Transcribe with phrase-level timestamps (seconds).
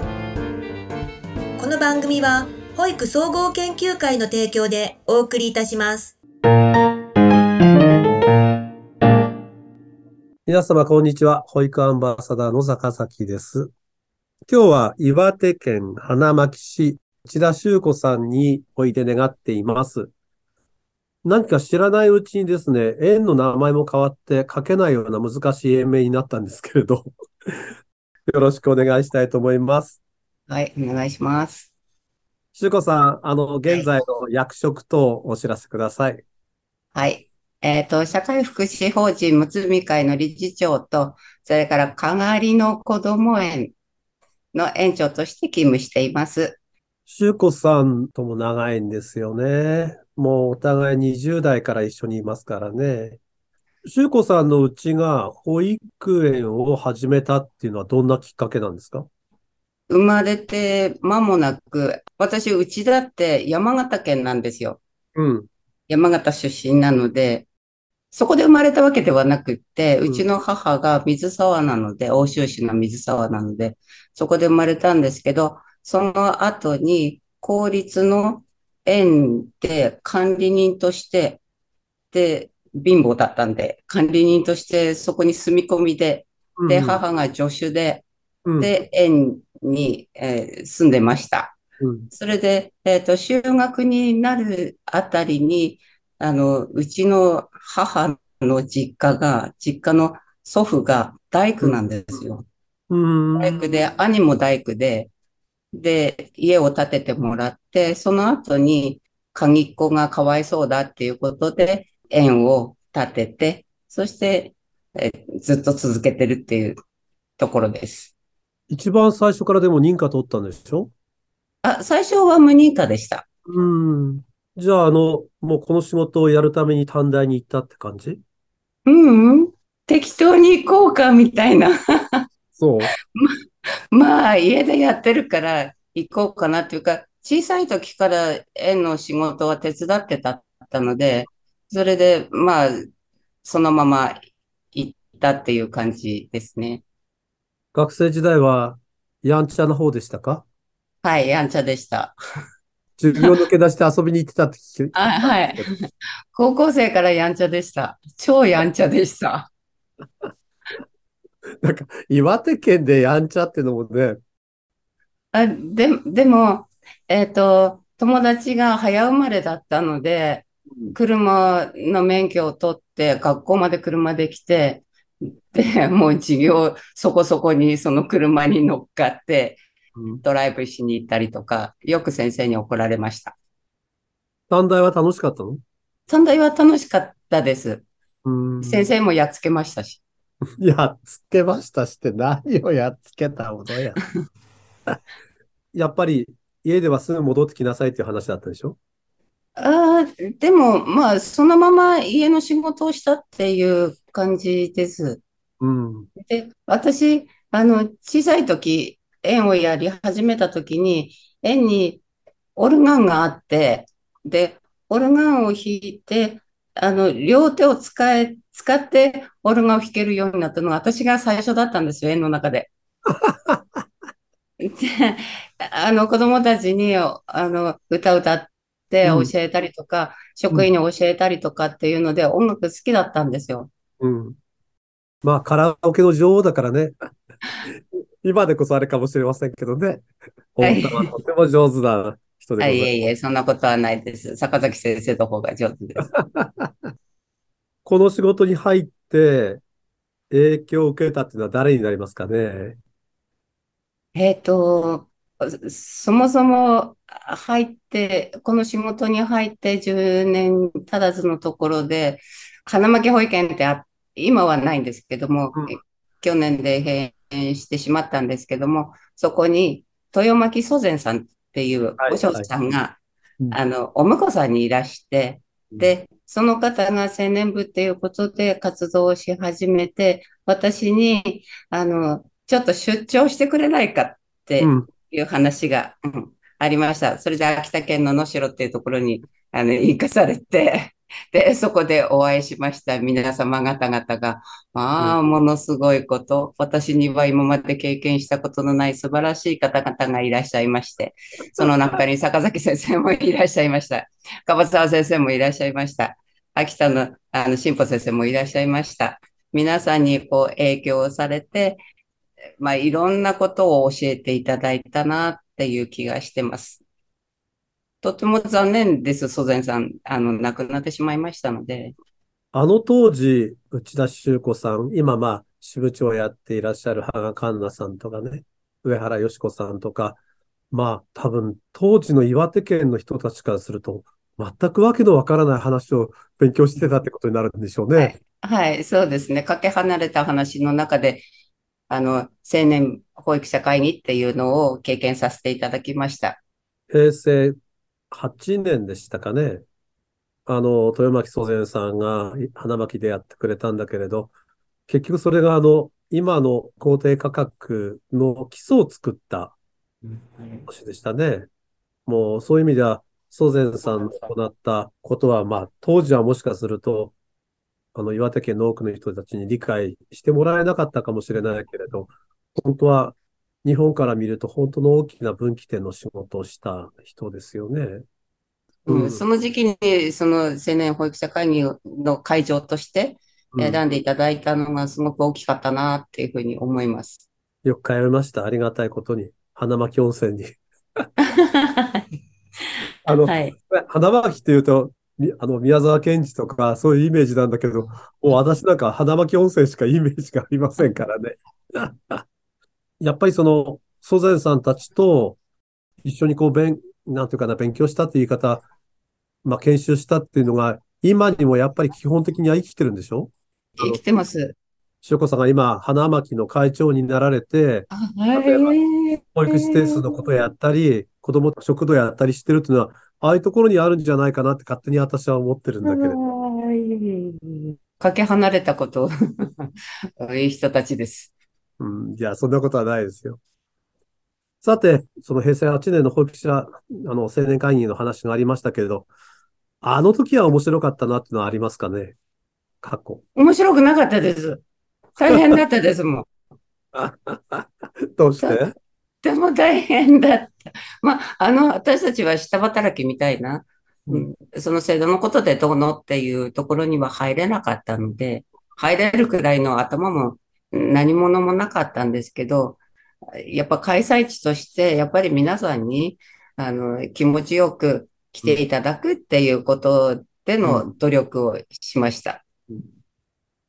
[0.00, 2.46] この番組は
[2.76, 6.18] 保育総合研究会の提供でお送りいたします
[10.46, 11.42] 皆様、こんにちは。
[11.46, 13.70] 保育アンバサダーの坂崎です。
[14.50, 20.10] 今日は岩手県花巻市千田修子さんにおいで願っています。
[21.24, 27.02] 何か知らないうちにですね、園の名前も変わって書けないような難しい園名になったんですけれど、
[28.32, 30.02] よろしくお願いしたいと思います。
[30.48, 31.72] はい、お願いします。
[32.52, 36.24] 修子さん、あの、現在の役職とお知らせください。
[36.92, 37.30] はい。
[37.60, 43.72] えっと、社会福祉法人むつみ会の理事長と、それから、かがりの子ども園
[44.54, 46.58] の園長として勤務しています。
[47.04, 49.98] 修子さんとも長いんですよね。
[50.16, 53.18] もうお互い20代から一緒にいますからね。
[53.86, 59.06] 修子さんのうちが保育園を始めたっていうのはどんなきっかけなんですか？
[59.88, 64.80] 生まれて間もなく、私、うちだって山形県なんですよ。
[65.14, 65.46] うん。
[65.88, 67.46] 山形出身なので、
[68.10, 73.76] そこで生まれたわけではなくって、うちの母が水沢なので、奥州市の水沢なので、
[74.14, 78.42] そこで生まれたんですけど、その後に公立の
[78.86, 81.42] 園で管理人として、
[82.12, 86.26] で、貧乏だったんで、管理人としてそこに住み込みで、
[86.68, 86.84] で、うん。
[86.84, 88.04] 母が助手で、
[88.44, 91.56] うん、で、園に、えー住んでました。
[91.80, 95.80] うん、それで、えっと、就学になるあたりに、
[96.18, 102.46] あの、うちの母の実家が、実家の祖父が大工なんですよ。
[102.90, 105.10] うん、大工で、兄も大工で、
[105.72, 109.00] で、家を建ててもらって、その後に、
[109.32, 114.54] 鍵っ子がかわいそうだっていうことで、園を建てて、そして、
[114.96, 115.10] え
[115.40, 116.76] ずっと続けてるっていう
[117.36, 118.16] ところです。
[118.68, 120.90] 一番最初からでも認可取ったんでしょ？
[121.62, 123.26] あ、最初は無認可でした。
[123.46, 124.20] うん。
[124.56, 128.20] じゃあ、あの、もうこの仕事をやるために短大に行ったって感じ？
[128.86, 129.52] うんうん。
[129.86, 131.70] 適当に行こうかみたいな。
[132.52, 132.80] そう。
[133.90, 141.26] まあ、家でやってるから行こうかなっていうか、小さい時から園の仕事は手伝ってたったので、
[141.68, 142.68] それで、まあ、
[143.42, 144.20] そのまま
[144.72, 146.82] 行ったっていう感じですね。
[147.72, 148.78] 学生時代は
[149.22, 150.44] やんちゃな方でしたか？
[151.02, 152.14] はい、やんちゃでした。
[153.00, 155.56] 授業抜け出して遊びに行ってたって聞き あ、はい。
[156.32, 157.98] 高校生からやんちゃでした。
[158.16, 159.50] 超やんちゃでした。
[161.60, 164.18] なんか、岩手県でやんちゃってのもね、
[165.32, 166.68] あ、で、でも、
[167.08, 170.43] えっと、友達が早生まれだったので、
[170.94, 174.84] 車の免許を取って、学校まで車で来て、
[175.52, 179.56] で、 もう授業そこそこにその車に乗っかって、
[179.96, 183.36] うんドライブしに行ったりとか、よく先生に怒られました。
[184.48, 185.56] 短大は楽しかったの？
[186.06, 187.82] 短大は楽しかったです。
[188.24, 188.64] うん。
[188.64, 190.02] 先生もやっつけましたし。
[190.58, 193.94] やっつけましたして何をやっつけたものや。
[195.72, 196.26] やっぱり
[196.62, 198.76] 家ではすぐ戻ってきなさいっていう話だったでしょ？
[199.54, 205.22] ああ、でも、まあ、そのまま家の仕事をしたっていう感じです。
[205.60, 206.08] うん。
[206.28, 212.02] で、私、あの、小さい時、園をやり始めた時に、園に
[212.56, 213.86] オルガンがあって、
[214.24, 216.40] で、オルガンを弾いて、
[216.74, 222.70] あの、両手を使え、使ってオルガンを弾けるようになったのが私が最初だったんですよ、園の中で。
[224.58, 224.68] で、
[225.58, 228.48] あの、子供たちに、あの、歌歌っ
[228.90, 233.70] てうん教えたりとか、職員に教えたりとかっていうので、音楽好きだったんですよ。
[234.00, 234.34] うん。
[235.22, 236.92] まあ、カラオケの女王だからね。
[238.22, 240.02] 今でこそあれかもしれませんけどね。
[240.58, 242.84] はい本当はとても上手な人であ、ございます。
[242.86, 244.36] いえいえ、そんなことはないです。
[244.36, 246.10] 坂崎先生の方が上手です。
[247.84, 249.60] この仕事に入って
[250.30, 252.78] 影響を受けたっていうのは誰になりますかね？
[254.14, 255.10] えっと、
[255.68, 262.20] そもそも入って、この仕事に入って10年足らずのところで、
[262.64, 263.84] 花巻保育園ってあ、
[264.14, 265.66] 今はないんですけども、うん。
[266.20, 269.84] 去年で閉園してしまったんですけども、そこに
[270.14, 271.22] 豊巻祖善さんっ
[271.52, 272.14] ていうはい。
[272.14, 272.98] お嬢さんが、
[273.40, 273.54] うん。
[273.54, 275.40] あの、お婿さんにいらして、
[275.72, 284.16] で、その方が青年部っていうことで活動をし始めて、私に、あの、ちょっと出張してくれないかっ
[284.46, 284.86] てうん。
[285.14, 287.18] いう話が、うんありました。
[287.18, 289.22] それで秋田県の能代っていうところに、
[289.52, 290.92] あの、行かされて、
[291.30, 301.14] で、そこでお会いしました皆様方々が、まあ、ものすごいこと、私には今まで経験したことのない素晴らしい方々がいらっしゃいまして、
[301.52, 304.08] その中に坂崎先生もいらっしゃいました。
[304.46, 306.16] 樺沢先生もいらっしゃいました。
[306.54, 309.20] 秋田の、あの、新保先生もいらっしゃいました。
[309.52, 311.76] 皆さんにこう影響をされて、
[312.58, 316.82] まあ、いろんなことを教えていただいたなっていう気がしてます。
[318.00, 319.94] とても残念です、祖前さん。
[320.04, 321.94] あの、亡くなってしまいましたので。
[322.52, 328.44] あの当時、内田修子さん、今まあ、支部長をやっていらっしゃる羽賀環奈さんとかね、
[328.82, 330.16] 上原よし子さんとか、
[330.70, 334.04] まあ、多分、当時の岩手県の人たちからすると、
[334.38, 338.20] 全くわけのわからない話を勉強してたってことになるんでしょうね。
[338.42, 339.42] はい、はい、そうですね。
[339.42, 341.22] かけ離れた話の中で、
[341.88, 342.12] あの、
[342.52, 346.42] 青年保育者会議っていうのを経験させていただきました。
[346.88, 347.54] 平成
[348.10, 349.62] 8年でしたかね。
[350.46, 354.30] あの、豊巻祖前さんが花巻でやってくれたんだけれど、
[354.86, 359.56] 結局それがあの、今の公定価格の基礎を作った
[360.66, 361.46] 年でしたね。
[362.06, 367.13] もうそういう意味では、祖前さんの行ったことは、まあ、当時はもしかすると、
[367.94, 372.08] あの、岩手県の多くの人たちに理解してもらえなかったかもしれないけれど、
[372.62, 373.14] 本当は
[373.64, 378.02] 日本から見ると本当の大きな分岐点の仕事をした人ですよね。
[378.86, 383.16] うん、その時期に、その青年保育者会議の会場として
[383.58, 387.30] 選んでいただいたのがすごく大きかったなっていうふうに思います。
[387.62, 388.44] よく通いました。
[388.44, 389.30] ありがたいことに。
[389.54, 390.44] 花巻温泉に。
[393.06, 393.54] あの、はい、
[393.88, 394.90] 花巻っていうと、
[395.38, 397.88] あの、宮沢賢治とか、そういうイメージなんだけど、も
[398.22, 401.36] う私なんか花巻温泉しかイメージがありませんからね。
[403.00, 405.38] やっぱりその、祖前さんたちと
[406.02, 408.62] 一緒にこう、勉、なんていうかな、勉強したって言い方、
[409.44, 413.30] まあ、研修したっていうのが、今にもやっぱり基本的には生きてるんでしょ？
[413.76, 414.56] 生きてます。
[415.10, 422.90] 塩子さんが今、花巻の会長になられて、はい、保育施設のことやったり、子供食堂やったりしてるっていうのは、
[423.24, 426.14] ああいうところにあるんじゃないかなって勝手に私は思ってるんだけれど。
[427.98, 429.08] かけ離れたこと、
[430.36, 431.32] いい人たちです。
[431.78, 433.40] うん、いや、そんなことはないですよ。
[434.60, 439.06] さて、その平成8年の保育者、あの、青年会議の話がありましたけれど、
[439.80, 442.12] あの時は面白かったなっていうのはありますかね？
[442.82, 443.22] 過去。
[443.36, 444.60] 面白くなかったです。
[445.18, 446.24] 大変だったですもん。
[448.18, 448.83] どうして？
[449.24, 450.72] でも大変だった。
[451.00, 453.64] まあ、あの、私たちは下働きみたいな、
[454.06, 458.44] うん、その制度のことでどうのっていうところには入れなかったので、
[458.76, 460.36] 入れるくらいの頭も
[460.70, 462.76] 何者もなかったんですけど、
[463.46, 466.18] やっぱ開催地として、やっぱり皆さんに、
[466.56, 472.44] あの、気持ちよく来ていただくっていうことでの努力をしました。
[472.68, 472.80] うん、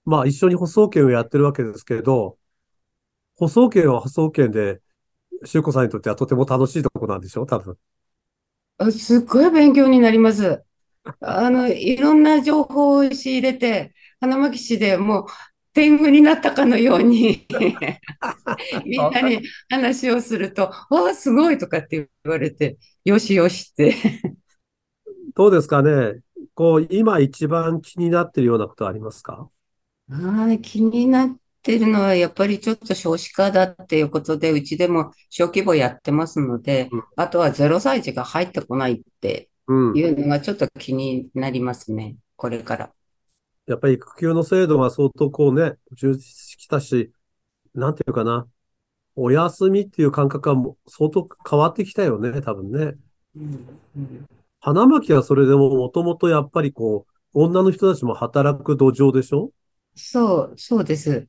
[0.03, 2.37] まあ、一緒に舗装券をやってるわけですけれど、
[3.37, 4.81] 舗装券は舗装券で、
[5.45, 7.47] 修子さんにとってはとても楽しいとこなんでしょう？
[7.47, 7.77] 多分。
[8.92, 10.63] すっごい勉強になります。
[11.21, 15.25] あの、いろんな情報を仕入れて、花巻市でもう
[15.74, 17.45] 天狗になったかのように
[18.86, 23.95] みんなに話をすると、わあ、すごいとかって言われて、よしよしって。
[25.36, 26.21] どうですかね？
[26.53, 29.50] こう、今一番気になってるようなことありますか？
[30.10, 42.91] あ気になってるのは、やっぱりちょっと少子化だっていうことで、うちでも小規模やってますので、うん、あとは0歳児が入ってこないっていうのがちょっと気になりますね、うん、これから。
[43.65, 47.12] やっぱり育休の制度が相当こうね、充実してきたし、
[47.74, 48.48] なんていうかな、
[49.15, 52.93] お休みっていう感覚はも相当変わってきたよね、多分ね。
[53.36, 53.67] うん
[53.98, 54.25] うん、
[54.62, 59.51] 花巻はそれでももともとやっぱりこう、女の人たちも働く土壌でしょ？
[59.95, 61.27] そう、そうです。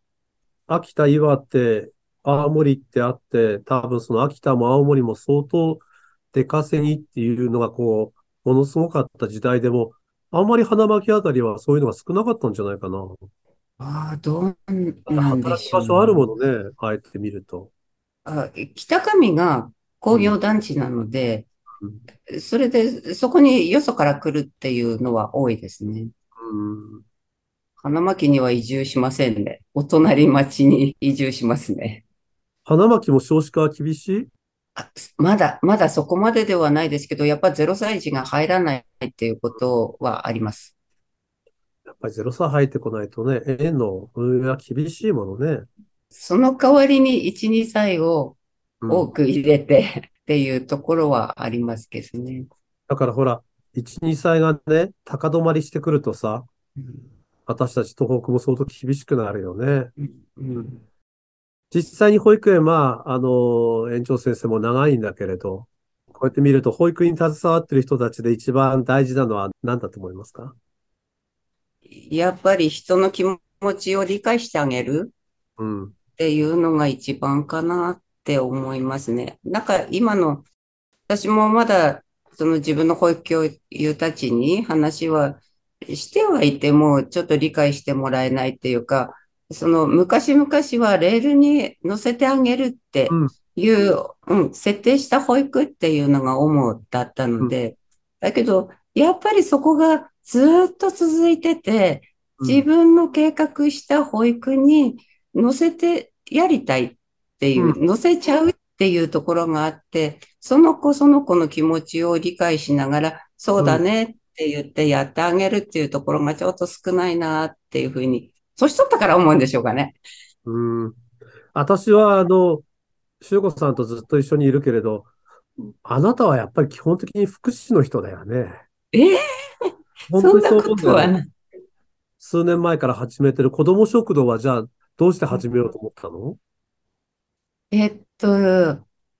[0.66, 1.92] 秋田、岩手、
[2.22, 5.78] 青森ってあって、多分その秋田も青森も相当
[6.32, 8.12] 出稼ぎっていうのがこ
[8.44, 9.92] う、ものすごかった時代でも、
[10.30, 12.98] あんまり花巻あたりはそういうのが少なかったんじゃないかな。
[13.78, 17.70] ああ、どうなんで働く場所あるものね、あえて見ると。
[18.24, 19.70] あ北上が
[20.00, 21.46] 工業団地なので、
[22.30, 26.08] うん、それで、そこによそから来るっていうのは多いですね。
[26.52, 27.02] うん、
[27.86, 29.60] 花巻には移住しませんね。
[29.72, 32.04] お隣町に移住しますね。
[32.64, 34.26] 花巻も少子化は厳しい？
[35.18, 40.76] まだ、まだそこまでではないですけど、やっぱ0歳児が入らないっていうことはあります。
[41.84, 45.60] やっぱり0歳入ってこないとね、園の運営は厳しいものね。
[46.10, 48.36] その代わりに1、2歳を
[48.82, 52.46] 多く入れて、うん、っていうところはありますけどね。
[52.88, 53.42] だからほら、
[53.76, 56.42] 1、2歳がね、高止まりしてくるとさ、
[57.46, 59.90] 私たち東北も相当厳しくなるよね。
[60.36, 60.82] うん
[61.68, 65.66] 実際に保育園は、あの、園長先生も長いんだけれど、
[66.12, 70.54] こうやって見ると、保育に携わってる人たちで一番大事なのは何だと思いますか？
[71.82, 73.40] やっぱり人の気持
[73.76, 75.10] ちを理解してあげる
[75.58, 75.84] うん。
[75.86, 79.40] っていうのが一番かなって思いますね。
[79.44, 80.44] なんか今の、
[81.08, 85.40] 私もまだその自分の保育教諭たちに話は
[85.94, 89.14] してはいても、ちょっと理解してもらえないっていうか、
[89.50, 90.48] その昔々
[90.84, 93.28] はレールに乗せてあげるってうん。
[93.56, 97.76] いう、うん、設定した保育っていうのが主だったので、
[98.20, 102.02] だけど、やっぱりそこがずっと続いてて、
[102.40, 104.96] 自分の計画した保育に
[105.34, 106.96] 乗せてやりたいっ
[107.40, 119.94] ていう、乗せちゃうっていうところがあって、その子その子の気持ちを理解しながら、そうだねって言ってやってあげるっていうところがちょっと少ないなっていうふうに、年取ったから思うんでしょうかね。
[120.44, 120.92] うん。
[121.54, 122.60] 私は、あの、
[123.22, 125.04] 修子さんとずっと一緒にいるけれど、
[125.82, 128.52] あなたはやっぱり基本的に福祉の人だよね。
[128.92, 129.18] ええ
[130.10, 131.06] 本そんなことは。
[131.06, 131.30] ない。
[132.18, 134.64] 数年前から始めてる子ども食堂は、じゃあ、
[134.98, 136.36] どうして始めようと思ったの？
[137.70, 138.28] えっと、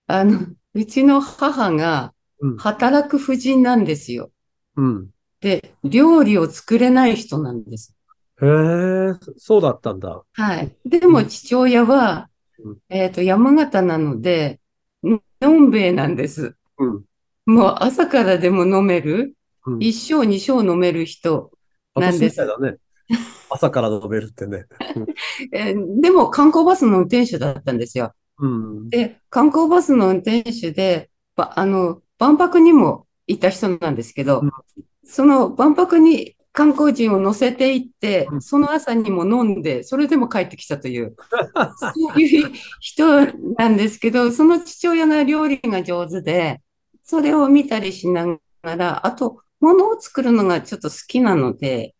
[0.09, 2.57] あの、うちの母がうん。
[2.59, 4.31] 働く婦人なんですよ。
[4.77, 5.11] うん。
[5.41, 7.95] で、料理を作れない人なんです。
[8.41, 10.23] へえ、そうだったんだ。
[10.35, 10.77] はい。
[10.85, 12.29] でも父親は
[12.59, 14.61] うん、えっと、山形なので、
[15.03, 16.57] ののんべえなんです。
[16.79, 17.05] うん。
[17.47, 19.79] もう朝からでも飲める、うん。
[19.81, 21.51] 一升二升飲める人
[21.95, 22.77] なんですだね。
[23.51, 24.65] 朝から飲めるってね。
[25.53, 28.13] えーでも観光バスの運転手だったんですよ。
[28.39, 28.91] うん。
[28.91, 34.51] で、観光バスの運転手で、ばあの、万博にも行った人なんですけどうん、
[35.05, 38.43] その万博に観光人を乗せて行ってう、ん。
[38.43, 41.15] その朝にも飲んで、それでも帰ってきたという、
[41.77, 43.27] そういう人
[43.59, 46.63] なんですけど、その父親が料理が上手で、
[47.05, 48.39] それを見たりしなが
[48.77, 51.95] ら、あと、物を作るのがちょっと好きなので、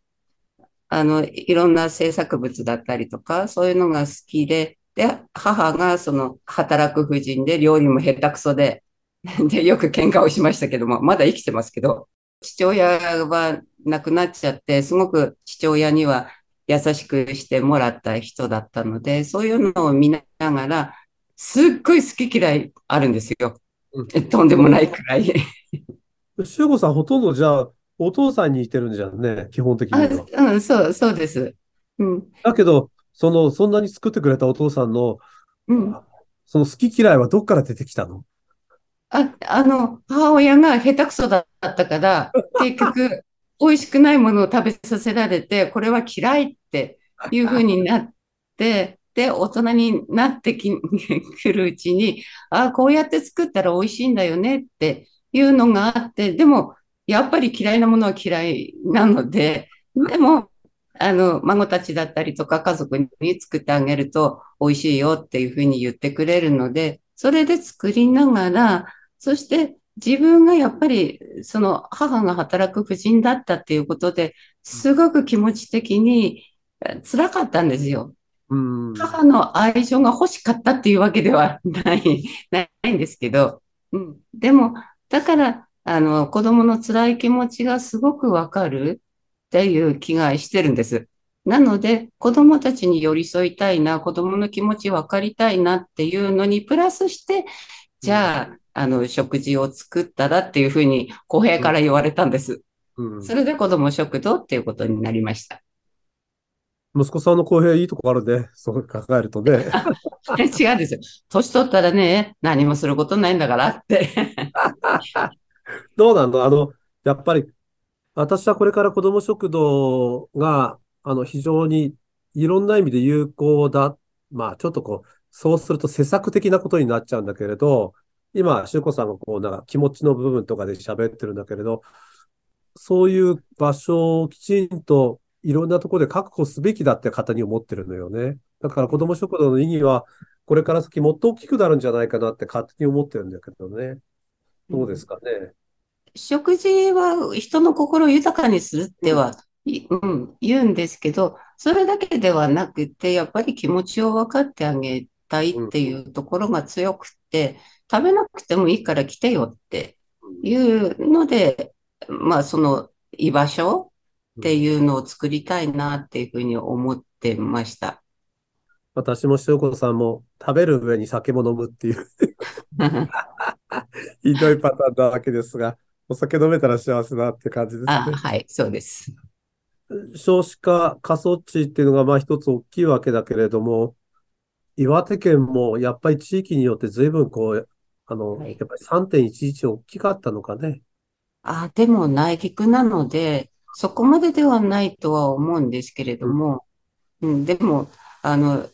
[0.89, 8.83] あの、いろんな制作物だったりとか、そういうのが好きで、で、母がその働く婦人で料理も下手くそで、
[9.49, 12.07] で、よく喧嘩をしましたけども、まだ生きてますけど、
[12.41, 16.29] 父親は亡くなっちゃって、すごく父親には
[16.67, 20.93] 優しくしてもらった人だったので、そういうのを見ながら、
[21.35, 23.59] すっごい好き嫌いあるんですよ。
[23.93, 25.33] うんとんでもないくらい。
[26.43, 30.25] 修子さん、ほとんどじゃあ、お父さんに似てるんじゃんね、基本的には。
[30.35, 31.55] あ、うん、そう、そうです。
[31.97, 35.17] うん、だけど、その、そんなに作ってくれたお父さんの、
[35.67, 35.97] うん。
[36.45, 38.23] その好き嫌いはどっから出てきたの？
[39.09, 43.23] あ、あの、母親が下手くそだったから、 結局、
[43.59, 46.99] 美味しくないものを食べさせられて、これは嫌いって
[47.31, 48.13] いうふうになっ
[48.57, 50.69] て、で、大人になってき、
[51.41, 56.75] くるうちに、あ、こうやって作ったら美味しいんだよねっていうのがあって、でも、
[57.07, 60.51] やっぱり嫌いなものは嫌いなので、でも、
[60.99, 68.85] あの、孫たちだったりとか家族に作ってあげると美味しいよっていうふうに言ってくれるので、それで作りながら、
[69.19, 76.43] そして自分がやっぱりその母が働く婦人だったっていうことで、すごく気持ち的に
[76.85, 78.13] え辛かったんですよ。
[78.49, 78.93] うん。
[78.93, 84.19] 母の愛情が欲しかったっていうわけではない、ないんですけど、うん。
[84.33, 84.73] でも、
[85.09, 89.01] だから、あの、子供の辛い気持ちがすごくわかる
[89.47, 91.07] っていう気がしてるんです。
[91.45, 97.45] なので、子供たちに寄り添いたいな、子供の気持ち分かりたいなっていうのにプラスして、
[98.01, 102.61] じゃあ、あの、食事を作ったらっていうふうに、公平から言われたんです。
[102.97, 105.61] うんそれで子供食堂っていうことになりました。
[106.95, 108.49] 息子さんの公平いいとこあるね。
[108.53, 109.65] そう考えるとね。
[110.59, 110.99] 違うんですよ。
[111.29, 114.09] 年取ったらね、何もすることないんだからって。
[115.95, 116.43] どうなの？
[116.43, 116.71] あの、
[117.03, 117.45] やっぱり、
[118.15, 121.93] 私はこれから子ども食堂が、あの、非常に
[122.33, 123.97] いろんな意味で有効だ。
[124.31, 127.93] まあ、ちょっとこう、そうすると施策的なことになっちゃうんだけれど、
[128.33, 131.81] 今、しゅうこさんがこう、なんか気持ちの部分とかで喋ってるんだけれど、
[132.75, 138.37] そういう場所をきちんといろんなところで確保すべきだって方に思ってるのよね。
[138.61, 140.05] だから子ども食堂の意義は、
[140.45, 143.97] これから先もっと大きくなるんじゃないかなって勝手に思ってるんだけどね。
[144.69, 145.53] どうですかね？
[146.15, 157.57] 食事は人の心を豊かにするっては、いうん、言うんですけど、それだけではなくて、やっぱり気持ちを分かってあげたいっていうところが強くて、
[157.89, 159.97] 食べなくてもいいから来てよって
[160.43, 161.73] いうので、
[162.07, 163.91] まあ、その居場所
[164.39, 168.03] っていうのを作りたいなっていうふうに思ってました。
[168.93, 172.07] 私も塩子さんも食べる上に酒も飲むっていう
[174.23, 175.77] ひどいパターンなわけですが、
[176.09, 178.13] お酒飲めたら幸せだって感じですあ、ね。
[178.13, 179.13] はい、そうです。
[180.15, 183.95] 少子化、過疎地っていうのがまあ一つ大きいわけだけれども、
[184.75, 187.69] 岩手県もやっぱり地域によって随分こう、
[188.07, 190.81] あの、はいやっぱり3.11大きかったのかね。
[191.43, 196.65] あ、でも内陸なので、そこまでではないとは思うんですけれども、
[197.21, 197.89] うん、でも、
[198.21, 198.67] あの、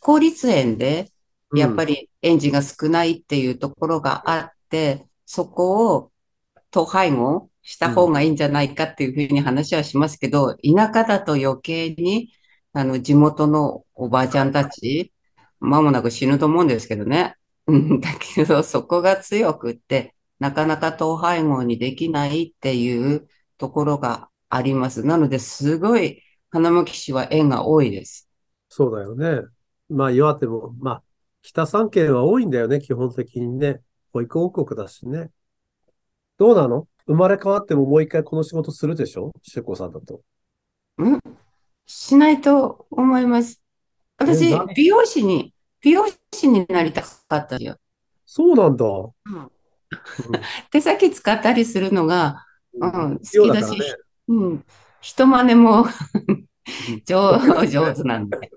[0.00, 1.10] 公立園で、
[1.54, 6.12] やっぱり、り園児が少ないっていうところがあって、そこを
[6.74, 12.32] 統廃合した方がいいんじゃないかっていうふうに話はしますけど、田舎だと余計に、
[12.72, 15.12] あの、地元のおばあちゃんたち、
[15.60, 17.36] 間もなく死ぬと思うんですけどね。
[17.66, 25.04] うん、だけど、そこが強くって、なかなか統廃合にできないっていうところがあります。
[25.04, 28.28] なので、すごい、花巻市は園が多いです。
[28.68, 29.46] そうだよね。
[29.88, 31.02] まあ岩手も、まあ
[31.42, 33.82] 北三県は多いんだよね、基本的にね。
[34.12, 35.30] 保育王国だしね。
[36.38, 36.86] どうなの？
[37.06, 39.32] 生まれ変わってももう一回この仕事するでしょ？
[39.42, 40.22] シュコさんだと。
[40.98, 41.20] うん
[41.86, 43.62] しないと思います。
[44.18, 45.52] 私美容師に、
[45.86, 47.76] 美容師になりたかったよ。
[48.26, 48.84] そうなんだ。
[48.84, 49.50] うん
[50.72, 53.94] 手先使ったりするのが、うん、好きだし、だね。
[54.26, 54.64] うん、
[55.00, 55.88] 人真似もうん
[57.06, 57.38] 上
[57.68, 58.50] 上手なんで。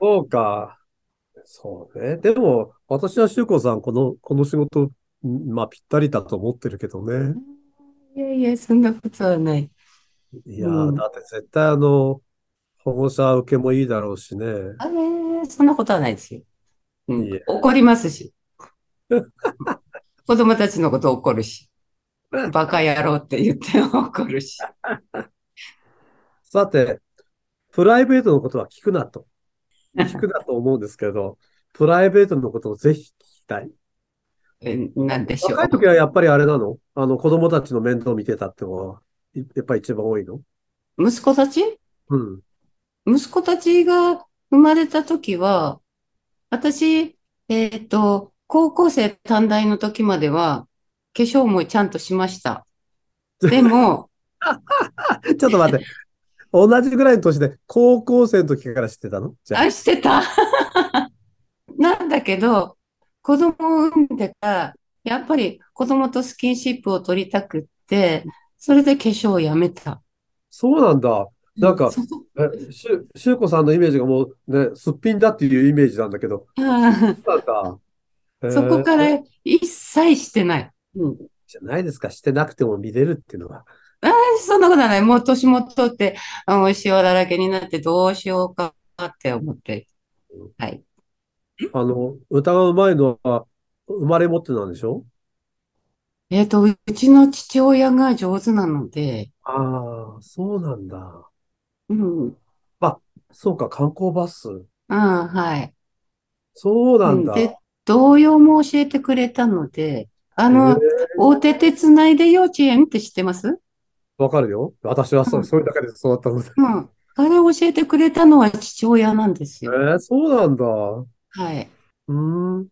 [0.00, 0.78] そうか。
[1.44, 2.16] そうね。
[2.18, 4.92] でも、私は修子さん、この、この仕事、ん
[5.48, 7.34] まあ、ぴったりだと思ってるけどね。
[8.14, 9.68] いやいや、そんなことはない。
[10.46, 12.20] いやー、うんだって絶対あの、
[12.86, 14.46] 保護者受けもいいだろうしね。
[14.78, 16.42] あれ、そんなことはないですよ。
[17.08, 18.32] うん怒りますし。
[20.24, 21.68] 子供たちのこと怒るし。
[22.30, 24.58] バカ野郎って言って怒るし。
[26.44, 27.00] さて、
[27.72, 29.26] プライベートのことは聞くなと。
[29.96, 31.38] 聞くなと思うんですけど、
[31.72, 33.72] プライベートのことをぜひ聞きたい。
[34.60, 35.70] えなんでしょう若い。
[35.70, 36.78] 時はやっぱりあれなの？
[36.94, 39.00] あの、子供たちの面倒を見てたってのは、
[39.34, 40.40] いやっぱり一番多いの？
[40.98, 41.80] 息子たち？
[42.10, 42.40] うん。
[43.06, 45.80] 息子たちが生まれた時は、
[46.50, 47.16] 私、
[47.48, 50.66] えっと、高校生短大の時までは、
[51.14, 52.66] 化粧もちゃんとしました。
[53.40, 54.10] でも、
[55.38, 55.84] ちょっと待って。
[56.52, 59.34] 同じぐらいの年で、高校生の時から知ってたの？
[59.44, 59.60] じゃあ。
[59.62, 60.22] 愛してた。
[61.78, 62.76] なんだけど、
[63.22, 68.24] 子供を産んでから、やっぱり子供とスキンシップを取りたくって、
[68.58, 70.02] それで化粧をやめた。
[70.50, 71.28] そうなんだ。
[71.58, 76.46] なんかしゅ、しゅうこさんのイメージがもうね、すっぴんだっていうイメージなんだけど。
[76.58, 77.78] あそうなんだ。
[78.42, 80.70] ーそこかえーら一切してない。
[80.96, 81.16] うん
[81.48, 82.10] じゃないですか。
[82.10, 83.64] してなくても見れるっていうのは。
[84.40, 85.00] そんなことはない。
[85.00, 89.86] もう年も取って、あの、塩だらけになってどうしようかって思って。
[90.58, 90.82] はい。
[91.72, 93.46] あの、歌がうまいのは、
[93.88, 95.04] 生まれ持ってなんでしょ？
[96.30, 101.30] えっと、うちの父親が上手なので、ああ、そうなんだ。
[101.88, 102.36] うん。
[103.32, 104.66] そうか、観光バス。
[104.88, 105.74] ああ、はい。
[106.54, 107.32] そうなんだ。
[107.34, 110.76] うんで、童謡も教えてくれたので、あの、
[111.16, 113.60] 大手鉄内で幼稚園って知ってます？
[114.18, 114.74] わかるよ。
[114.82, 116.50] 私はそうう、んそういう中で育ったので。
[116.56, 116.90] うん。
[117.16, 119.72] あれ教えてくれたのは父親なんですえよ。
[119.96, 120.64] ー、そうなんだ。
[121.30, 121.70] はい。
[122.08, 122.68] うーん。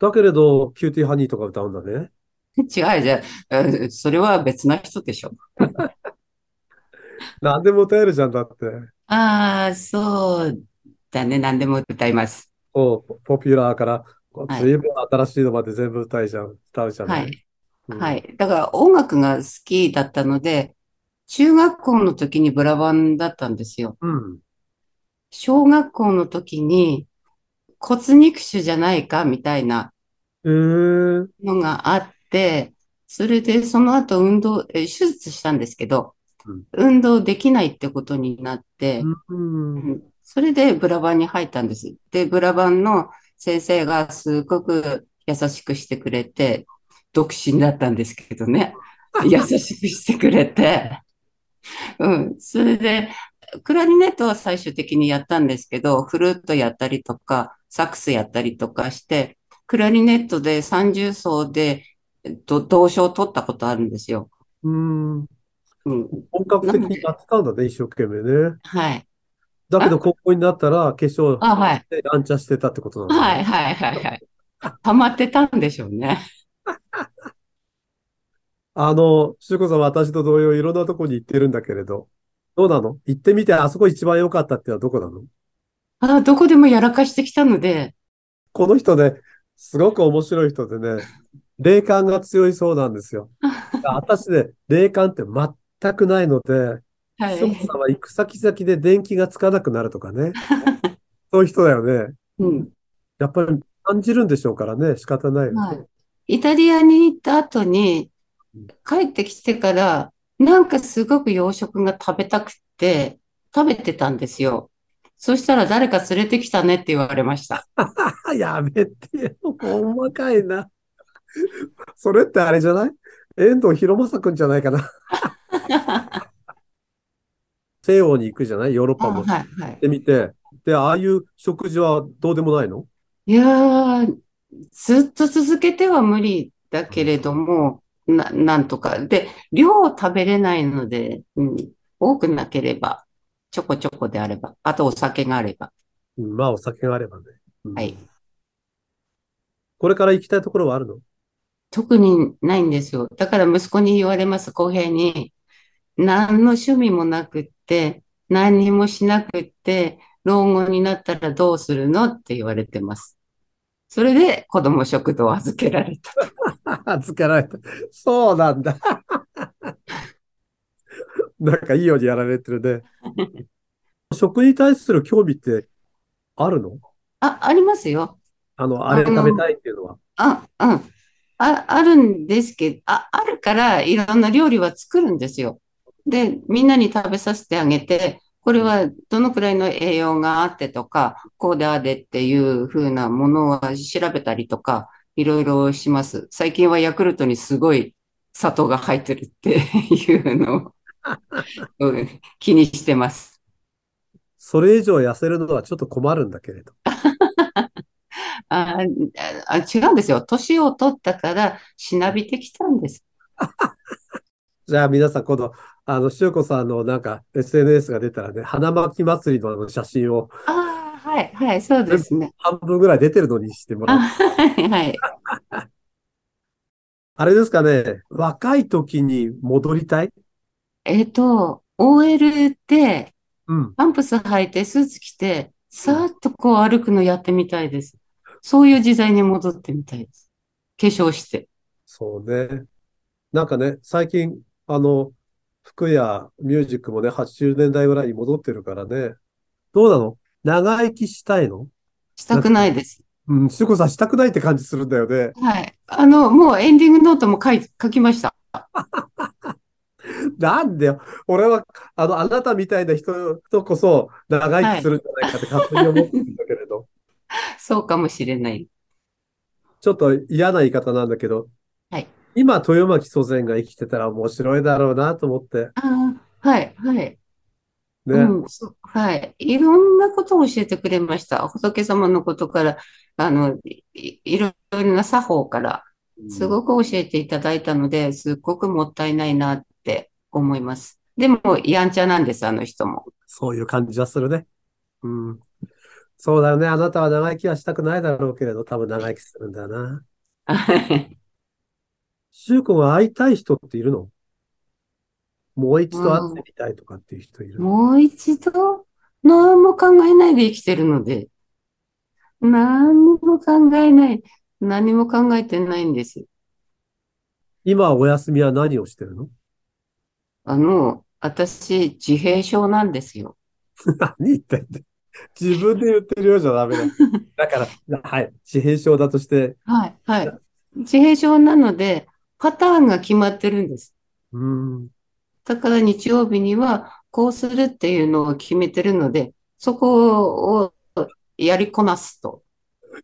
[0.00, 2.12] だけれど、キューティーハニーとか歌うんだね。
[2.58, 5.32] 違うじゃんえそれは別な人でしょ。
[7.40, 8.66] 何でも歌えるじゃんだって。
[9.06, 10.64] ああ、そう
[11.10, 11.38] だね。
[11.38, 12.52] 何でも歌います。
[12.74, 14.04] そう、ポポピュラーから、
[14.46, 17.16] はい随分新しいのまで全部歌いじゃん、歌うじゃな。
[17.16, 17.38] はいん
[17.98, 18.36] はい。
[18.36, 20.76] だから音楽が好きだったので、
[21.26, 23.98] 中学校の時にブラバンだったんですよ。
[24.00, 24.40] うん。
[25.30, 27.08] 小学校の時に
[27.80, 29.92] 骨肉腫じゃないかみたいな
[30.44, 32.74] えー、のがあって、
[33.06, 36.17] それでその後運動、え手術したんですけどうん、
[36.72, 39.02] 運動できないってことになって、
[40.22, 41.94] それでブラバンに入ったんです。
[42.10, 46.66] で、ブラバンの先生がすごく優しくしてくれて、
[47.12, 48.74] 独身だったんですけどね、
[49.24, 51.00] 優しくしてくれて、
[51.98, 53.10] うん、それで、
[53.62, 61.84] クラリネットは最終的にやったんですけど、フルートやったりとか、サックスやったりとかして、クラリネットで30層で、
[62.24, 64.30] えっと、銅賞を取ったことあるんですよ。
[64.62, 65.26] うん。
[65.88, 68.56] うん、本格的にやってたんだね、一生懸命ね。
[68.62, 69.06] はい。
[69.68, 71.84] だけど、高校になったら、化粧あ、はい。
[72.38, 73.20] してたってことなんだね。
[73.20, 74.22] はい、はい、はい、はい。
[74.82, 76.18] 溜まってたんでしょうね。
[78.74, 82.08] あの、しゅうこさんは私と同様いろんなとこに行ってるんだけれど、
[82.56, 82.98] どうなの？
[83.06, 85.24] 行ってみて、あそこ一番良かったってのはどこなの？
[86.00, 87.94] あ、どこでもやらかしてきたので、
[88.52, 89.14] この人ね、
[89.56, 91.02] すごく面白い人でね、
[91.58, 93.30] 霊感が強いそうなんですよ。
[93.82, 95.24] 私ね、霊感って
[95.80, 96.80] 全くないので、
[97.18, 97.66] はしょこい。
[97.66, 100.32] さんは行く先々で電気がつかなくなるとかね。
[101.32, 102.14] そういう人だよね。
[102.38, 102.72] うん。
[103.18, 105.58] やっぱり感じるんでしょうからね、仕方ないよね。
[105.60, 105.86] はい。
[106.34, 108.10] イタリアに行った後に
[108.54, 113.18] うん、帰ってきてから、なんかすごく洋食が食べたくって、
[113.54, 114.70] 食べてたんですよ。
[115.18, 117.66] そしたら誰か連れてきたねって言われました。
[118.36, 120.70] やめてよ、細かいな。
[121.96, 122.90] それってあれじゃない？
[123.38, 124.90] 遠藤博正くんじゃないかな。
[127.82, 128.74] 西洋に行くじゃない？
[128.74, 129.80] ヨーロッあ、パも行はい、はいっ。
[129.80, 130.32] てみて。
[130.64, 132.86] で、ああいう食事はどうでもないの？
[133.26, 134.16] いやー、
[134.72, 138.98] ずっと続けては無理だけれども、な、なんとか。
[138.98, 141.56] で、量を食べれないので、うん、
[142.00, 143.04] 多くなければ、
[143.50, 145.72] ちょこちょこであれば、あとお酒があれば。
[146.16, 147.24] うんまあ、お酒があればね。
[147.64, 147.96] うんはい。
[149.78, 150.98] これから行きたいところはあるの？
[151.70, 153.08] 特にないんですよ。
[153.16, 155.32] だから息子に言われます、公平に。
[155.96, 163.18] 何の趣味もなくって、何にもしなくって、老後になったらどうするのって言われてます。
[163.88, 165.96] それで子供食堂を預けられ
[166.64, 166.82] た。
[166.92, 167.58] 預けられた。
[167.90, 168.76] そうなんだ。
[171.40, 172.82] なんかいいようにやられてるね。
[174.14, 175.68] 食に対する興味って
[176.36, 176.78] あるの？
[177.20, 178.18] あ、ありますよ。
[178.56, 179.98] あの、あれ食べたいっていうのは。
[180.16, 180.80] あ、うん。
[181.38, 185.60] あ、あるんですけど、あ、あるからいろんな料理は作るんですよ。
[186.06, 196.28] で、みんなに食べさせてあげて、これはどのくらいの栄養があってとか、こうでああでっていう風なものは調べたりとか、いろいろします。
[196.30, 197.94] 最近はヤクルトにすごい
[198.32, 199.58] 砂糖が入ってるって
[199.94, 200.72] いうのを
[202.38, 203.40] 気にしてます。
[204.38, 206.72] それ以上痩せるのはちょっと困るんだけれど。
[208.48, 208.78] あ、
[209.46, 210.22] あ、違うんですよ。
[210.22, 213.04] 年を取ったからしなびてきたんです。
[214.66, 215.52] じゃあ皆さん、今度、
[215.86, 222.32] あの、しゅうこさんのなんか SNS が出たらね、花巻祭りの写真をああ、はい、はい、そうですね。
[222.38, 224.00] 半分ぐらい出てるのにしてもらあ、う。
[224.00, 224.94] はい、はい。
[227.20, 230.10] あれですかね、若い時に戻りたい？
[230.84, 233.14] えっと、OL で、
[233.46, 233.74] うん。
[233.74, 237.96] パンプス履いて、スーツ着て、さーっとこう歩くのやってみたいです。
[238.42, 240.30] そういう時代に戻ってみたいです。
[240.80, 241.48] 化粧して。
[241.86, 242.64] そうね。
[243.32, 245.12] なんかね、最近、あの、
[245.62, 249.14] 服やミュージックもね、80年代ぐらいに戻ってるからね。
[249.72, 250.16] どうなの？
[250.44, 251.66] 長生きしたいの？
[252.16, 253.02] したくないです。
[253.28, 255.32] うん、しゅうこさんしたくないって感じするんだよね。
[255.40, 255.74] はい。
[255.86, 258.34] あの、もうエンディングノートも書い、書きました。
[260.38, 261.00] なんでよ。
[261.26, 266.86] 俺は、あの、あなたみたいな人とこそ長生きするんじゃないかって勝手に思ってるんだけれど。
[267.58, 268.68] そうかもしれない。
[269.80, 271.48] ちょっと嫌な言い方なんだけど、
[271.90, 272.06] はい。
[272.34, 275.70] 今、豊巻祖先が生きてたら面白いだろうなと思って。
[275.74, 276.96] ああ、はい、はい。
[276.96, 277.18] ね。
[278.06, 279.34] うん、そはい。
[279.38, 281.46] いろんなことを教えてくれました。
[281.48, 282.78] 仏様のことから、
[283.16, 284.52] あの、い、いいろい
[284.84, 285.84] ろな作法から、
[286.28, 291.00] すごく教えていただいたので、すっごくもったいないなって思います。
[291.16, 293.06] でも、やんちゃなんです、あの人も。
[293.26, 294.46] そういう感じはするね。
[295.02, 295.40] うん。
[296.20, 296.66] そうだよね。
[296.66, 300.04] あなたは長生きはしたくないだろうけれど、多分長生きするんだよな。
[300.46, 301.18] はい。
[302.32, 304.10] しゅうこが会いたい人っているの？
[305.54, 307.64] もう一度会ってみたいとかっていう人いるの？
[307.66, 308.86] もう一度、
[309.22, 311.28] 何も考えないで生きてるので、
[312.40, 314.22] 何も考えない、
[314.60, 316.24] 何も考えてないんです。
[317.64, 319.28] 今お休みは何をしてるの？
[320.44, 323.36] あの、私、自閉症なんですよ。
[323.98, 324.80] 何言ってんだ
[325.40, 326.84] 自分で言ってるようじゃダメだ。
[327.36, 328.32] だから、はい。
[328.44, 330.38] 自閉症だとして、はい、はい。
[330.76, 332.06] 自閉症なので、
[332.38, 333.94] パターンが決まってるんです。
[334.32, 334.44] うー
[334.78, 334.88] ん。
[335.44, 340.72] だから日曜日にはこうするっていうのを決めてるので、そこを
[341.36, 342.42] やりこなすと。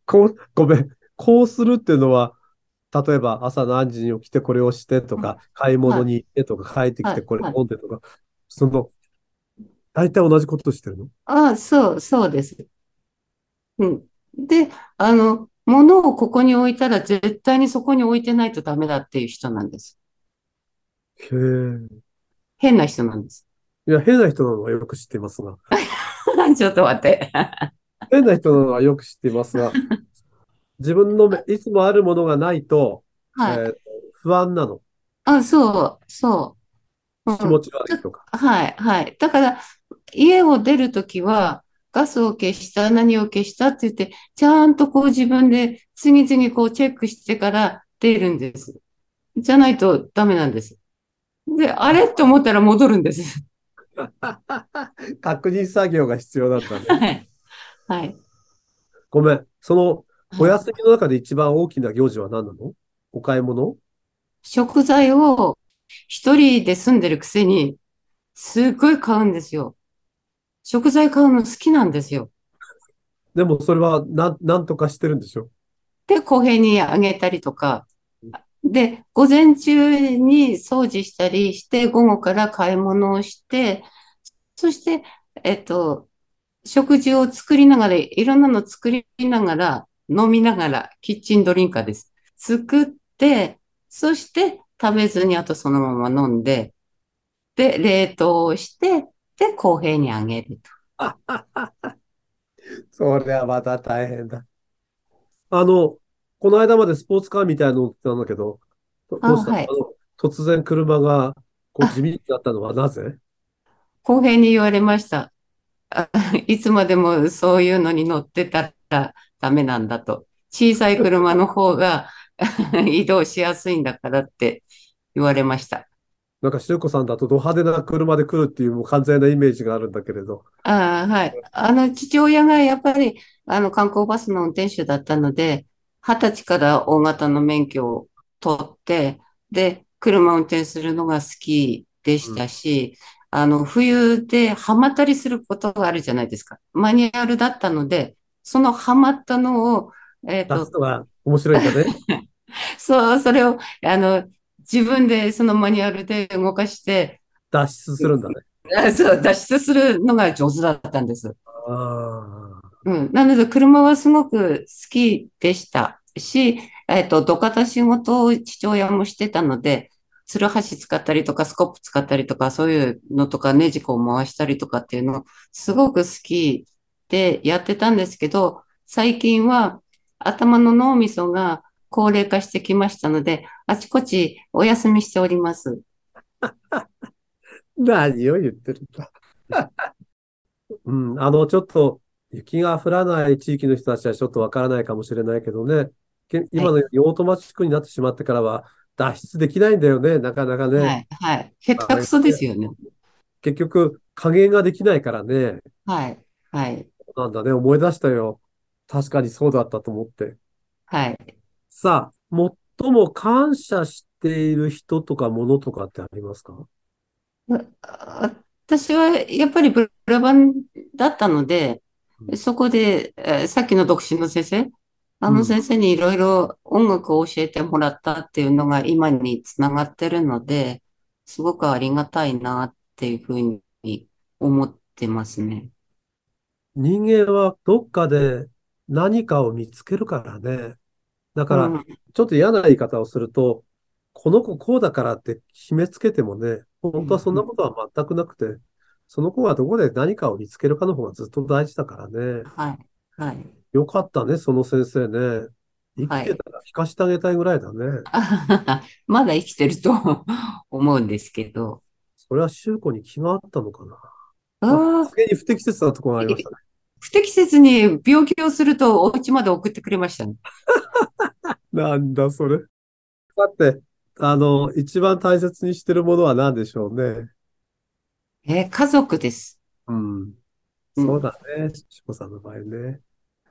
[0.06, 0.88] こう、ごめん。
[1.16, 2.34] こうするっていうのは、
[3.06, 8.00] 例えば朝何時に起きてこれをしてとか、買い物に行ってとか、帰ってきてこれはい飲んでとか、
[8.48, 8.90] その、
[9.94, 11.08] 大体同じことしてるの？
[11.26, 12.66] ああ、そう、そうです。
[13.78, 14.06] うん。
[14.34, 19.98] で、あの、物をここに置いたら絶対にそこに置いてないとダメだっていう人なんです。
[21.16, 22.04] へえ。
[22.58, 23.46] 変な人なんです。
[23.86, 25.56] いや、変な人なのはよく知っていますが、
[26.56, 27.30] ちょっと待って。
[28.10, 29.76] 変な人なのはよく知っていますが、
[30.78, 33.56] 自分のめいつもあるものがないと、はい。
[33.56, 33.74] えー
[34.22, 34.80] 不安なの。
[35.24, 36.63] あ、そう、そう。
[37.26, 38.24] うん気持ち悪いとか。
[38.36, 39.16] はい、はい。
[39.18, 39.58] だから、
[40.12, 48.78] 家を出るときは、ガスを消した、何を消したって言って、ちゃんとこう自分で次々こうチェックしてから出るんです。
[49.36, 50.78] じゃないとダメなんです。
[51.46, 53.44] で、あれって思ったら戻るんです。
[55.20, 56.86] 確認作業が必要だったね。
[56.88, 57.28] はい。
[57.86, 58.16] はい。
[59.08, 59.46] ごめん。
[59.60, 60.04] その、
[60.38, 62.72] お休みの中で一番大きな行事は何なの？
[63.12, 63.76] お買い物？
[64.42, 65.56] 食材を
[66.08, 67.76] 一人で住んでるくせに、
[68.34, 69.76] すっごい買うんですよ。
[70.62, 72.30] 食材買うの好きなんですよ。
[73.34, 75.48] でもそれはなん、なんとかしてるんでしょ？
[76.06, 77.86] で、公平にあげたりとか。
[78.62, 83.84] で、午前中に掃除したりして、午後から買い物をして、
[84.56, 85.04] そして、
[85.42, 86.08] えっと、
[86.64, 92.12] 食事を作りながら、いろんなの作りながら、飲みながら、キッチンドリンカーです。
[92.36, 92.86] 作っ
[93.18, 93.58] て、
[93.90, 96.74] そして食べずにあとそのまま飲んで、
[97.56, 99.06] で、冷凍をして、
[99.38, 100.70] で、公平にあげると。
[102.90, 104.46] それはまた大変だ。
[105.50, 105.98] あの、
[106.38, 108.60] この間までスポーツカーみたいなの乗ってたんだけど、
[109.08, 109.52] どうした？
[109.52, 109.68] はい
[110.18, 111.34] 突然車が
[111.72, 113.18] こう地味になったのはなぜ？
[114.02, 115.32] 公平に言われました。
[115.90, 116.08] あ
[116.48, 120.26] いつまでもそういうのに乗ってたらダメなんだと。
[120.50, 122.10] 小さい車の方が
[122.88, 124.63] 移動しやすいんだからって
[125.14, 125.88] 言われました。
[126.42, 130.44] なんか、しゅうこさんだとド派手な車で来るっていうもう完全なイメージがあるんだけれど。
[130.62, 131.34] ああ、はい。
[131.52, 135.66] あの、父親がやっぱり、あの、観光バスの運転手だったので、
[136.02, 138.08] 二十歳から大型の免許を
[138.40, 139.18] 取って、
[139.50, 142.98] で、車を運転するのが好きでしたし、
[143.30, 146.58] あの、冬でハマったりすることがあるじゃないですか。
[146.72, 149.92] マニュアルだったので、そのハマったのを、
[150.28, 151.86] えっと出す、のが面白いんだね。
[152.78, 154.24] そう、それを、あの、
[154.70, 158.34] 自分でそのマニュアルで動かして、脱出するんだね。
[158.76, 161.34] あ そう、脱出するのが上手だったんです。
[162.86, 163.10] うん。
[163.12, 169.90] なので、車はすごく好きでしたし、えっと、土方仕事を父親もしてたので、
[170.26, 176.66] ツルハシ使ったりとか、スコップ使ったりとか、そういうのとか、ネジコを回したりとかっていうの、すごく好き
[177.08, 179.80] でやってたんですけど、最近は
[180.18, 185.80] 頭の脳みそが高齢化してきましたので、あちこちお休みしております。
[187.76, 189.10] 何を言ってるんだ。
[190.84, 192.00] うん、あの、ちょっと、
[192.30, 195.90] 雪が降らない地域の人たちはちょっとわからないかもしれないけどね、
[196.28, 198.64] け今のようにオートマチックになってしまってからは
[198.96, 200.78] 脱出できないんだよね、なかなかね。
[200.78, 201.54] はい、はい。
[201.60, 202.68] 下手くそですよね。
[203.40, 205.60] 結局、加減ができないからね。
[205.86, 206.18] はい、
[206.50, 208.40] はい、なんだね、思い出したよ。
[208.88, 210.36] 確かにそうだったと思って。
[210.86, 211.16] はい。
[211.70, 216.68] さあ、最も感謝している人とかものとかってありますか？
[217.82, 218.34] あ
[218.66, 220.54] 私はやっぱりブラバン
[220.94, 221.82] だったので、
[222.20, 224.70] うんそこで、えーさっきの独身の先生、
[225.20, 230.82] あうんの先生にいろいろ音楽を教えてもらったっていうのが今につながってるので、
[231.26, 234.08] すごくありがたいなっていうふうに
[234.40, 235.68] 思ってますね。
[236.76, 238.48] 人間はどっかで
[238.88, 240.76] 何かを見つけるからね。
[241.34, 243.64] だから、うんちょっと嫌な言い方をすると、
[244.12, 248.60] この子こうだからって決めつけてもね、本当はそんなことは全くなくて、
[249.08, 252.42] その子がどこで何かを見つけるかの方がずっと大事だからね。
[252.44, 252.78] はい、
[253.20, 253.46] はい。
[253.72, 255.48] よかったね、その先生ね。
[255.96, 258.02] 生きてたら聞かせてあげたいぐらいだね。
[258.12, 259.92] あははまだ生きてると
[260.70, 261.82] 思うんですけど。
[262.16, 263.96] それは修子に気があったのかな。
[264.60, 266.56] ああに不適切なところがありましたね。
[267.04, 270.36] 不適切に病気をするとお家まで送ってくれましたね。
[271.72, 272.58] なんだそれ。
[273.36, 273.80] だって、
[274.20, 277.30] あの、一番大切にしてるものは何でしょうね？
[278.46, 279.60] えー家族です。
[279.86, 280.34] うん。
[280.96, 281.70] うんそうだね。
[281.74, 283.00] しこさんの場合ね。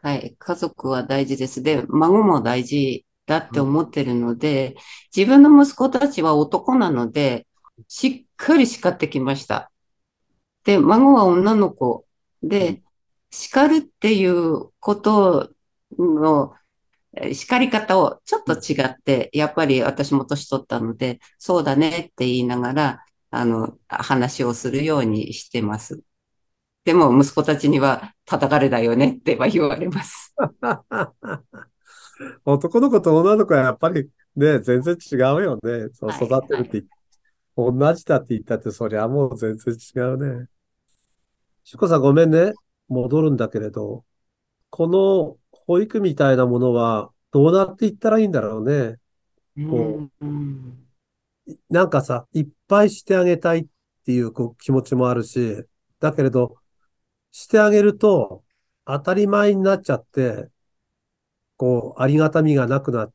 [0.02, 0.36] はい。
[0.38, 1.64] 家族は大事です。
[1.64, 4.76] で、孫も大事だって思ってるので、
[5.16, 7.48] 自分の息子たちは男なので、
[7.88, 9.72] しっかり叱ってきました。
[10.66, 12.06] で、孫は女の子
[12.44, 12.84] で、
[13.34, 15.52] 叱るっていうこと
[15.98, 16.54] の、
[17.16, 26.02] えー叱り方をちょっと違って、やっぱり私も年取ったので、そうだねって言いながら、あの、話をするようにしてます。
[26.86, 30.34] でも、息子たちには叩かれだよねっては言われます。
[32.46, 35.90] 男の子と女の子はやっぱりね、全然違うよね。
[35.94, 36.90] そうはい育てるって言って、
[37.56, 40.48] 同じだって言ったって、そりゃもう全然違うね。
[41.64, 42.54] しこさんごめんね。
[42.88, 44.06] 戻るんだけれど、
[44.70, 48.98] この保育みたいなものはどうなっていったらいいんだろうね。
[49.56, 50.84] こうん
[51.70, 53.66] なんかさ、いっぱいしてあげたいっ
[54.06, 55.68] ていうこう気持ちもあるし、
[56.00, 56.58] だけれど、
[57.32, 58.44] してあげると
[58.86, 60.50] 当たり前になっちゃって、
[61.58, 63.14] こう、ありがたみがなくなっ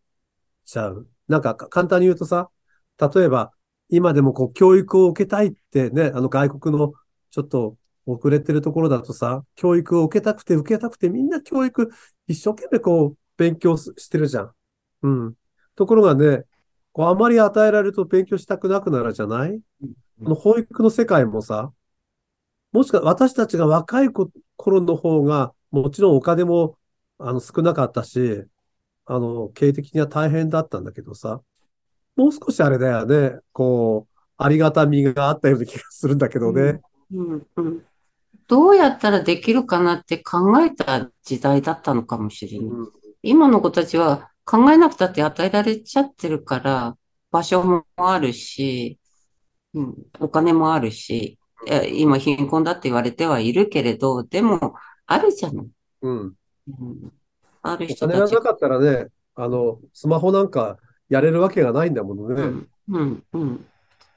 [0.65, 1.09] ちゃう。
[1.29, 2.51] なんかか簡単に言うとさ、
[2.99, 3.53] 例えば、
[3.89, 6.93] 今でもこう、教育を受けたいってね、あの外国の
[7.31, 7.77] ちょっと
[8.13, 11.91] 遅れてるところだとさ、教育を受けたくて受けたくてみんな教育
[12.27, 14.51] 一生懸命こう、勉強すしてるじゃん。
[15.03, 15.35] うん。
[15.77, 16.45] ところがね、
[16.93, 19.61] こうあまり与えられると勉強したくなくなるじゃない？
[20.23, 21.71] この保育の世界もさ、
[22.73, 26.77] もしか、私たちが若い子頃の方が、もちろんお金も、
[27.19, 28.45] あの、少なかったし、
[29.07, 31.41] あの、経営的には大変だったんだけどさ、
[32.17, 36.81] もう少しあれだよね、こう、ありがたみがあったような気がするんだけどね。
[37.13, 37.85] うんうん
[38.49, 42.67] どうやったらできるかなって考えた時代だったのかもしれない。
[42.67, 46.97] うん今の子たちは考えなくたって与えられちゃってるから、
[47.31, 48.99] 場所もあるし、
[49.75, 51.39] うん、お金もあるし、
[51.93, 54.75] 今貧困だって言われてはいるけれど、でも、
[55.07, 55.67] あるじゃない。
[56.03, 56.21] うん。
[56.21, 57.13] うん、
[57.63, 62.43] あるお人たち金がなかったらね、あの、スマホなんかやれるわけがないんだものね。
[62.43, 63.67] うん、うん、うん。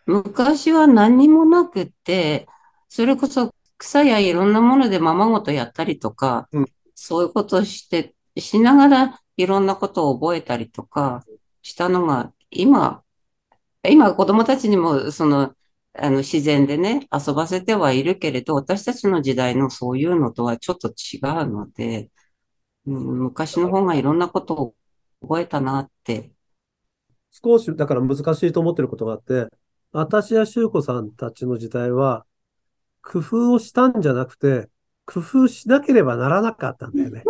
[0.06, 2.48] 昔は何にもなくって、
[2.88, 6.65] それこそ草やいろんなものでままごとやったりとか、うん
[7.04, 11.26] そういうことをして、しながらいろんなことを覚えたりとか
[11.63, 13.02] したのが、今、
[13.84, 15.56] 今子供たちにもその、
[15.94, 22.12] あの自然でね、遊ばせてはいるけれど、私たちの時代のそういうのとはちょっと違うので、
[22.86, 24.76] うん、昔の方がいろんなことを
[25.24, 26.32] 覚えたなって。
[27.32, 29.48] 少し、だから難しいと思ってることがあって、
[29.91, 32.28] 私や修子さんたちの時代は、
[33.02, 34.70] 工夫をしたんじゃなくて、
[35.06, 37.24] 工夫しなければならなかったんだよね。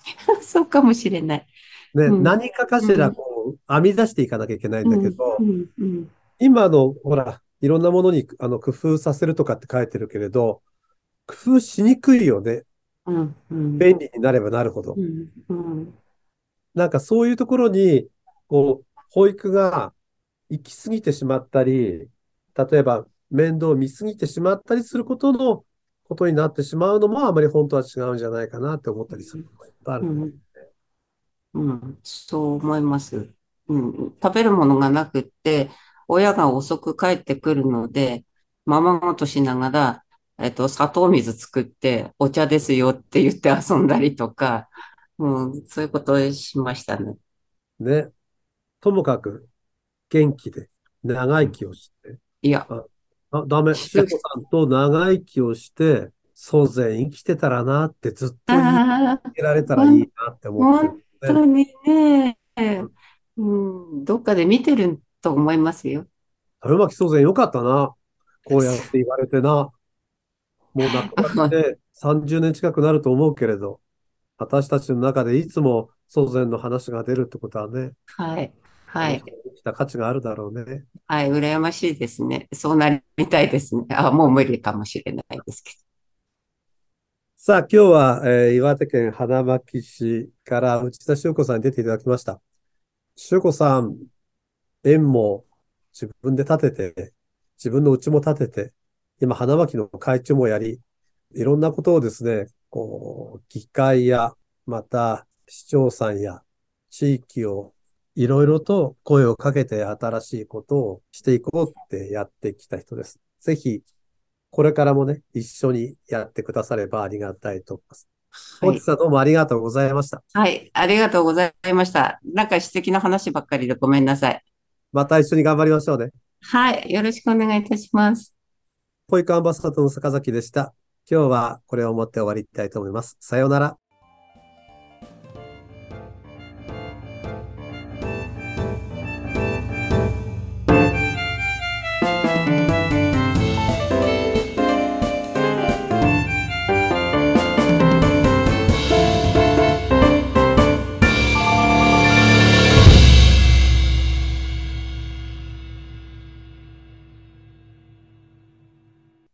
[0.40, 1.46] そうかもしれない。
[1.94, 10.62] ね、うん何かかしらこう、編み出していかなきゃいけないんだけど、うんうん今の、ほら、いろんなものに、あの、工夫させるとかって書いてるけれど、
[11.26, 12.62] 工夫しにくいよね。
[13.06, 15.00] うんうん便利になればなるほどう。
[15.00, 15.94] んうん
[16.74, 18.08] なんかそういうところに、
[18.46, 19.92] こう、保育が
[20.48, 22.08] 行き過ぎてしまったり、
[22.54, 25.64] 例えば面倒を見過ぎてしまったりすることの
[26.04, 30.06] ことになってしまうのもあまり本当は違うんじゃないかなって思ったりするのがいっぱいある。
[30.06, 30.34] うん。
[31.54, 33.30] うん、そう思います。
[33.68, 35.70] うん、食べるものがなくって、
[36.06, 38.24] 親が遅く帰ってくるので、
[38.64, 40.04] ままごとしながら、
[40.38, 44.68] えっと、砂糖水作って、お茶ですよって言って遊んだりとか、
[45.18, 47.14] うん、そういうことをしましたね。
[47.80, 48.10] ね。
[48.80, 49.48] ともかく
[50.08, 50.70] 元気で
[51.02, 52.18] 長生きをして。
[52.40, 52.66] いや、
[53.30, 53.74] あ、ダメ。
[53.74, 61.04] 修子さんと長生きをして、祖先生きてたらなってずっと言いああ、続けられたらいいなって思ってる。
[61.20, 62.38] 本当にね、
[63.36, 66.06] うん、どっかで見てると思いますよ。
[66.60, 67.94] 春巻祖先よかったな。
[68.44, 69.50] こうやって言われてな。
[69.50, 69.72] も
[70.74, 73.80] う亡くなって30年近くなると思うけれど、
[74.36, 78.52] 私たちの中でいつも祖先の話が出るってことはね、はい、
[78.88, 79.22] はい。
[79.22, 80.84] 生きた価値があるだろうね。
[81.06, 82.48] はい、羨ましいですね。
[82.52, 83.86] そうなりたいですね。
[83.90, 85.72] あ、もう無理かもしれないですけ
[87.36, 92.42] さあ、今日は、えー岩手県花巻市から内田修子さんに出ていただきました。
[93.16, 93.96] 修子さん、
[94.84, 95.46] 園も
[95.92, 97.14] 自分で建てて、
[97.58, 98.74] 自分の家も建てて、
[99.20, 100.80] 今花巻の会長もやり、
[101.34, 104.34] いろんなことをですね、こう、議会や、
[104.66, 106.42] また市長さんや
[106.90, 107.74] 地域を
[108.18, 113.20] いろいろと声をかけて新しいことをしていこうってやってきた人です。
[113.40, 113.82] ぜひ、
[114.50, 118.08] これからもね、一緒にやってくださればありがたいと思います。
[118.60, 118.66] ど。
[118.66, 120.24] 本日はどうもありがとうございました。
[120.32, 122.18] はい、ありがとうございました。
[122.24, 124.42] なんか素敵な話ばっかりでごめんなさい。
[124.90, 126.10] また一緒に頑張りましょうね。
[126.42, 128.34] はい、よろしくお願いいたします。
[129.06, 130.74] 保育アンバサダーの坂崎でした。
[131.08, 133.16] 今日はこれをもって終わりたいと思います。
[133.20, 133.78] さようなら。